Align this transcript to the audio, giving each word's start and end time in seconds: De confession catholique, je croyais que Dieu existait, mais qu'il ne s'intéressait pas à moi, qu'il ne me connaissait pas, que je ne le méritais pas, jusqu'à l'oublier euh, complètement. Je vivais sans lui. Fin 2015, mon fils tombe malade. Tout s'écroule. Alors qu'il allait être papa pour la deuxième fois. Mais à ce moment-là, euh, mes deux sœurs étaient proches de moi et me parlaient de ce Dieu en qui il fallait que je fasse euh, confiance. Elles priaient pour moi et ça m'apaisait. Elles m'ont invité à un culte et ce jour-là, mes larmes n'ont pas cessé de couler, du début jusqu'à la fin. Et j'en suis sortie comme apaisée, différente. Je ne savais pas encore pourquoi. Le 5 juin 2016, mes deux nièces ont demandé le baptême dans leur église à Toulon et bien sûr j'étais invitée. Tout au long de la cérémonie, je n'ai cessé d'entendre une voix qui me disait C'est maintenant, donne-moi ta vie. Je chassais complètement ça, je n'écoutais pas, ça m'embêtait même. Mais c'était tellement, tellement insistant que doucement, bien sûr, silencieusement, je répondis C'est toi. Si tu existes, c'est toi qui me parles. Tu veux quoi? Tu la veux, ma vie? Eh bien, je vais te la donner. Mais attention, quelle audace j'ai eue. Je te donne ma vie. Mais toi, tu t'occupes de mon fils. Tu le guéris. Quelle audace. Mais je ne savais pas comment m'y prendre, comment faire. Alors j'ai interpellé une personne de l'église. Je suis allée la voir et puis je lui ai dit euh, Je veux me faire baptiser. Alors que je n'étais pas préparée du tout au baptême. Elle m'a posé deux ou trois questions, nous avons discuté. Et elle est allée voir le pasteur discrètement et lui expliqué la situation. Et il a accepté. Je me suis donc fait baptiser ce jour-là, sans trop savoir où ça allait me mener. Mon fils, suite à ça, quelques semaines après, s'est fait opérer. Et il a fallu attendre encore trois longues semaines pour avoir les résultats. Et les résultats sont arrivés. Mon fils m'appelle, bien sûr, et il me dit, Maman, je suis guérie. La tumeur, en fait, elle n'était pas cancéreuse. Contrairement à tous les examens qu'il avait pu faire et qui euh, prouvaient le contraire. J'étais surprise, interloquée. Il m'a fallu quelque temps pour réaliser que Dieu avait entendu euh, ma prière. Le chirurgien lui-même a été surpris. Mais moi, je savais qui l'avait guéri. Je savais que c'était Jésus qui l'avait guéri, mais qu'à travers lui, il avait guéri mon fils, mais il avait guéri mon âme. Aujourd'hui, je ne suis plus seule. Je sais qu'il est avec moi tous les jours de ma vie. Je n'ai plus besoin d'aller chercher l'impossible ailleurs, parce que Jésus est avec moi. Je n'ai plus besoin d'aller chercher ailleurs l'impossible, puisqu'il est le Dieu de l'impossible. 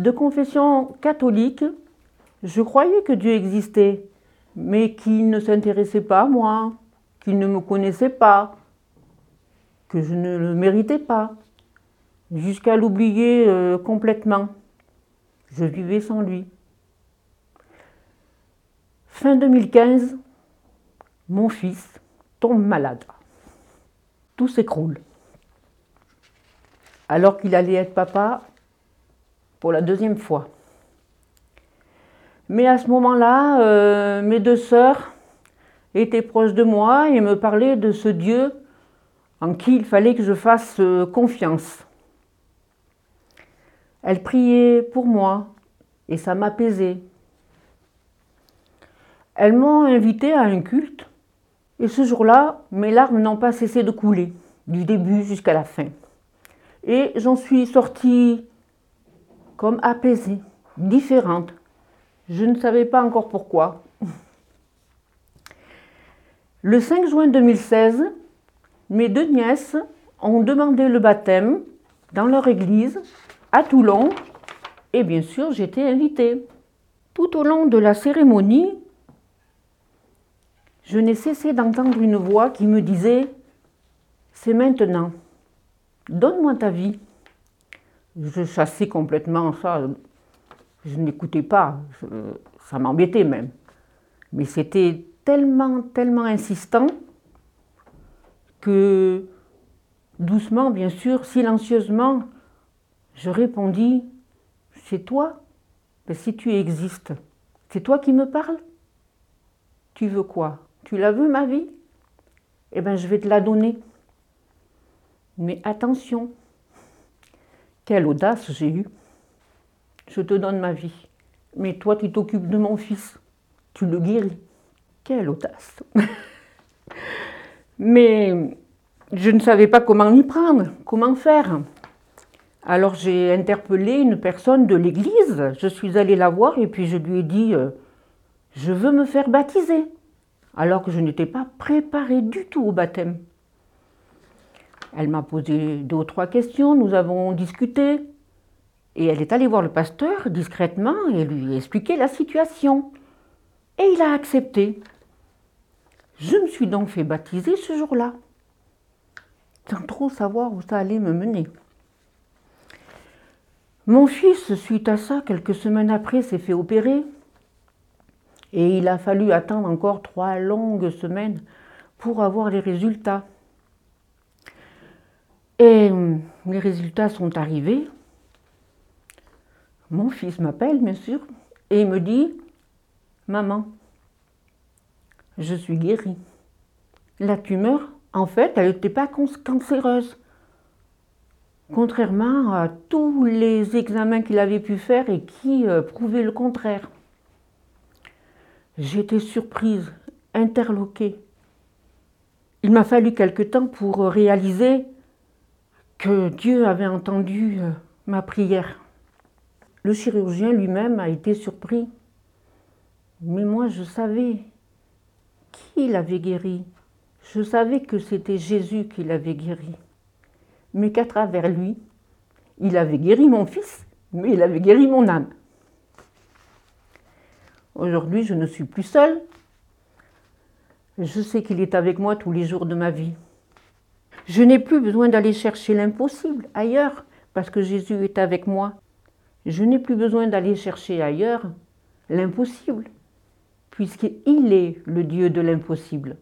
De 0.00 0.10
confession 0.10 0.96
catholique, 1.02 1.62
je 2.42 2.62
croyais 2.62 3.02
que 3.02 3.12
Dieu 3.12 3.32
existait, 3.32 4.02
mais 4.56 4.94
qu'il 4.94 5.28
ne 5.28 5.38
s'intéressait 5.40 6.00
pas 6.00 6.22
à 6.22 6.24
moi, 6.24 6.72
qu'il 7.22 7.38
ne 7.38 7.46
me 7.46 7.60
connaissait 7.60 8.08
pas, 8.08 8.56
que 9.88 10.00
je 10.00 10.14
ne 10.14 10.38
le 10.38 10.54
méritais 10.54 10.98
pas, 10.98 11.34
jusqu'à 12.32 12.76
l'oublier 12.76 13.46
euh, 13.46 13.76
complètement. 13.76 14.48
Je 15.52 15.66
vivais 15.66 16.00
sans 16.00 16.22
lui. 16.22 16.46
Fin 19.08 19.36
2015, 19.36 20.16
mon 21.28 21.50
fils 21.50 22.00
tombe 22.40 22.64
malade. 22.64 23.04
Tout 24.38 24.48
s'écroule. 24.48 24.98
Alors 27.06 27.36
qu'il 27.36 27.54
allait 27.54 27.74
être 27.74 27.92
papa 27.92 28.40
pour 29.60 29.72
la 29.72 29.82
deuxième 29.82 30.16
fois. 30.16 30.48
Mais 32.48 32.66
à 32.66 32.78
ce 32.78 32.88
moment-là, 32.88 33.60
euh, 33.60 34.22
mes 34.22 34.40
deux 34.40 34.56
sœurs 34.56 35.12
étaient 35.94 36.22
proches 36.22 36.54
de 36.54 36.64
moi 36.64 37.10
et 37.10 37.20
me 37.20 37.38
parlaient 37.38 37.76
de 37.76 37.92
ce 37.92 38.08
Dieu 38.08 38.52
en 39.40 39.54
qui 39.54 39.76
il 39.76 39.84
fallait 39.84 40.14
que 40.14 40.22
je 40.22 40.34
fasse 40.34 40.76
euh, 40.80 41.06
confiance. 41.06 41.86
Elles 44.02 44.22
priaient 44.22 44.82
pour 44.82 45.06
moi 45.06 45.48
et 46.08 46.16
ça 46.16 46.34
m'apaisait. 46.34 46.98
Elles 49.34 49.52
m'ont 49.52 49.84
invité 49.84 50.32
à 50.32 50.40
un 50.40 50.60
culte 50.60 51.06
et 51.78 51.88
ce 51.88 52.04
jour-là, 52.04 52.62
mes 52.72 52.90
larmes 52.90 53.20
n'ont 53.20 53.38
pas 53.38 53.52
cessé 53.52 53.82
de 53.82 53.90
couler, 53.90 54.32
du 54.66 54.84
début 54.84 55.22
jusqu'à 55.22 55.54
la 55.54 55.64
fin. 55.64 55.86
Et 56.86 57.12
j'en 57.16 57.36
suis 57.36 57.66
sortie 57.66 58.44
comme 59.60 59.78
apaisée, 59.82 60.38
différente. 60.78 61.52
Je 62.30 62.46
ne 62.46 62.58
savais 62.58 62.86
pas 62.86 63.02
encore 63.02 63.28
pourquoi. 63.28 63.82
Le 66.62 66.80
5 66.80 67.06
juin 67.06 67.26
2016, 67.26 68.04
mes 68.88 69.10
deux 69.10 69.26
nièces 69.26 69.76
ont 70.22 70.42
demandé 70.42 70.88
le 70.88 70.98
baptême 70.98 71.60
dans 72.14 72.24
leur 72.24 72.48
église 72.48 73.02
à 73.52 73.62
Toulon 73.62 74.08
et 74.94 75.04
bien 75.04 75.20
sûr 75.20 75.52
j'étais 75.52 75.82
invitée. 75.82 76.46
Tout 77.12 77.36
au 77.36 77.44
long 77.44 77.66
de 77.66 77.76
la 77.76 77.92
cérémonie, 77.92 78.78
je 80.84 80.98
n'ai 80.98 81.14
cessé 81.14 81.52
d'entendre 81.52 82.00
une 82.00 82.16
voix 82.16 82.48
qui 82.48 82.66
me 82.66 82.80
disait 82.80 83.28
C'est 84.32 84.54
maintenant, 84.54 85.12
donne-moi 86.08 86.54
ta 86.54 86.70
vie. 86.70 86.98
Je 88.22 88.44
chassais 88.44 88.88
complètement 88.88 89.52
ça, 89.54 89.88
je 90.84 90.96
n'écoutais 90.96 91.42
pas, 91.42 91.80
ça 92.60 92.78
m'embêtait 92.78 93.24
même. 93.24 93.50
Mais 94.32 94.44
c'était 94.44 95.06
tellement, 95.24 95.82
tellement 95.82 96.24
insistant 96.24 96.86
que 98.60 99.26
doucement, 100.18 100.70
bien 100.70 100.90
sûr, 100.90 101.24
silencieusement, 101.24 102.24
je 103.14 103.30
répondis 103.30 104.04
C'est 104.74 105.00
toi. 105.00 105.42
Si 106.12 106.34
tu 106.34 106.52
existes, 106.52 107.12
c'est 107.68 107.80
toi 107.80 108.00
qui 108.00 108.12
me 108.12 108.28
parles. 108.28 108.58
Tu 109.94 110.08
veux 110.08 110.24
quoi? 110.24 110.66
Tu 110.84 110.96
la 110.98 111.12
veux, 111.12 111.28
ma 111.28 111.46
vie? 111.46 111.68
Eh 112.72 112.80
bien, 112.80 112.96
je 112.96 113.06
vais 113.06 113.20
te 113.20 113.28
la 113.28 113.40
donner. 113.40 113.78
Mais 115.38 115.60
attention, 115.62 116.30
quelle 117.90 118.06
audace 118.06 118.52
j'ai 118.52 118.68
eue. 118.68 118.86
Je 120.06 120.20
te 120.20 120.34
donne 120.34 120.60
ma 120.60 120.72
vie. 120.72 121.08
Mais 121.56 121.74
toi, 121.74 121.96
tu 121.96 122.12
t'occupes 122.12 122.48
de 122.48 122.56
mon 122.56 122.76
fils. 122.76 123.18
Tu 123.74 123.84
le 123.84 123.98
guéris. 123.98 124.38
Quelle 125.02 125.28
audace. 125.28 125.82
Mais 127.80 128.56
je 129.12 129.30
ne 129.30 129.40
savais 129.40 129.66
pas 129.66 129.80
comment 129.80 130.08
m'y 130.08 130.22
prendre, 130.22 130.68
comment 130.84 131.16
faire. 131.16 131.62
Alors 132.62 132.94
j'ai 132.94 133.32
interpellé 133.32 133.94
une 133.94 134.20
personne 134.20 134.68
de 134.68 134.76
l'église. 134.76 135.52
Je 135.58 135.66
suis 135.66 135.98
allée 135.98 136.14
la 136.14 136.28
voir 136.28 136.58
et 136.58 136.68
puis 136.68 136.86
je 136.86 136.96
lui 136.96 137.18
ai 137.18 137.22
dit 137.24 137.54
euh, 137.54 137.70
Je 138.54 138.72
veux 138.72 138.92
me 138.92 139.04
faire 139.04 139.28
baptiser. 139.28 139.84
Alors 140.56 140.84
que 140.84 140.92
je 140.92 141.00
n'étais 141.00 141.26
pas 141.26 141.48
préparée 141.58 142.22
du 142.22 142.46
tout 142.46 142.62
au 142.62 142.70
baptême. 142.70 143.18
Elle 144.96 145.08
m'a 145.08 145.22
posé 145.22 145.76
deux 145.76 145.96
ou 145.96 146.04
trois 146.04 146.26
questions, 146.26 146.74
nous 146.74 146.94
avons 146.94 147.32
discuté. 147.32 148.00
Et 148.96 149.06
elle 149.06 149.22
est 149.22 149.32
allée 149.32 149.46
voir 149.46 149.62
le 149.62 149.70
pasteur 149.70 150.28
discrètement 150.30 151.08
et 151.14 151.24
lui 151.24 151.56
expliqué 151.56 151.96
la 151.96 152.08
situation. 152.08 152.92
Et 153.78 153.84
il 153.94 154.02
a 154.02 154.12
accepté. 154.12 154.80
Je 156.18 156.36
me 156.36 156.48
suis 156.48 156.66
donc 156.66 156.88
fait 156.88 157.04
baptiser 157.04 157.56
ce 157.56 157.78
jour-là, 157.78 158.12
sans 159.70 159.80
trop 159.86 160.10
savoir 160.10 160.52
où 160.52 160.60
ça 160.60 160.76
allait 160.76 160.98
me 160.98 161.12
mener. 161.12 161.46
Mon 163.86 164.06
fils, 164.06 164.54
suite 164.54 164.88
à 164.88 164.96
ça, 164.96 165.22
quelques 165.24 165.54
semaines 165.54 165.90
après, 165.90 166.22
s'est 166.22 166.38
fait 166.38 166.52
opérer. 166.52 167.02
Et 168.52 168.78
il 168.78 168.88
a 168.88 168.98
fallu 168.98 169.32
attendre 169.32 169.68
encore 169.68 170.02
trois 170.02 170.38
longues 170.38 170.90
semaines 170.90 171.40
pour 171.96 172.22
avoir 172.22 172.50
les 172.50 172.60
résultats. 172.60 173.24
Et 175.60 175.90
les 176.46 176.58
résultats 176.58 177.10
sont 177.10 177.36
arrivés. 177.36 177.86
Mon 179.90 180.08
fils 180.08 180.38
m'appelle, 180.38 180.80
bien 180.80 180.94
sûr, 180.94 181.20
et 181.68 181.82
il 181.82 181.86
me 181.86 182.00
dit, 182.00 182.32
Maman, 183.28 183.66
je 185.36 185.54
suis 185.54 185.76
guérie. 185.76 186.16
La 187.18 187.36
tumeur, 187.36 187.90
en 188.14 188.24
fait, 188.24 188.54
elle 188.56 188.68
n'était 188.68 188.88
pas 188.88 189.06
cancéreuse. 189.06 190.16
Contrairement 191.74 192.54
à 192.54 192.68
tous 192.88 193.26
les 193.26 193.76
examens 193.76 194.22
qu'il 194.22 194.38
avait 194.38 194.60
pu 194.60 194.78
faire 194.78 195.10
et 195.10 195.20
qui 195.20 195.68
euh, 195.68 195.82
prouvaient 195.82 196.22
le 196.22 196.32
contraire. 196.32 196.90
J'étais 198.78 199.20
surprise, 199.20 199.92
interloquée. 200.32 201.20
Il 202.62 202.72
m'a 202.72 202.84
fallu 202.84 203.12
quelque 203.12 203.42
temps 203.42 203.66
pour 203.66 203.98
réaliser 204.06 204.86
que 206.00 206.30
Dieu 206.30 206.66
avait 206.66 206.86
entendu 206.86 207.58
euh, 207.60 207.72
ma 208.06 208.22
prière. 208.22 208.80
Le 209.82 209.92
chirurgien 209.92 210.50
lui-même 210.50 210.98
a 210.98 211.10
été 211.10 211.34
surpris. 211.34 211.88
Mais 213.20 213.44
moi, 213.44 213.68
je 213.68 213.84
savais 213.84 214.38
qui 215.52 215.88
l'avait 215.88 216.18
guéri. 216.18 216.64
Je 217.34 217.42
savais 217.42 217.82
que 217.82 217.98
c'était 217.98 218.38
Jésus 218.38 218.88
qui 218.88 219.04
l'avait 219.04 219.34
guéri, 219.34 219.74
mais 220.72 220.90
qu'à 220.90 221.04
travers 221.04 221.48
lui, 221.48 221.76
il 222.58 222.78
avait 222.78 222.98
guéri 222.98 223.28
mon 223.28 223.44
fils, 223.44 223.86
mais 224.14 224.32
il 224.32 224.42
avait 224.42 224.60
guéri 224.60 224.86
mon 224.86 225.06
âme. 225.06 225.28
Aujourd'hui, 227.74 228.24
je 228.24 228.32
ne 228.32 228.46
suis 228.46 228.64
plus 228.64 228.82
seule. 228.84 229.20
Je 230.96 231.20
sais 231.20 231.42
qu'il 231.42 231.60
est 231.60 231.74
avec 231.74 231.98
moi 231.98 232.16
tous 232.16 232.32
les 232.32 232.44
jours 232.44 232.64
de 232.64 232.74
ma 232.74 232.90
vie. 232.90 233.12
Je 234.30 234.44
n'ai 234.44 234.60
plus 234.60 234.80
besoin 234.80 235.08
d'aller 235.08 235.32
chercher 235.32 235.74
l'impossible 235.74 236.48
ailleurs, 236.54 237.04
parce 237.34 237.50
que 237.50 237.62
Jésus 237.62 238.04
est 238.04 238.16
avec 238.16 238.46
moi. 238.46 238.74
Je 239.44 239.64
n'ai 239.64 239.80
plus 239.80 239.96
besoin 239.96 240.28
d'aller 240.28 240.54
chercher 240.54 241.02
ailleurs 241.02 241.50
l'impossible, 242.08 242.84
puisqu'il 243.72 244.52
est 244.52 244.80
le 244.86 245.02
Dieu 245.02 245.30
de 245.30 245.40
l'impossible. 245.40 246.16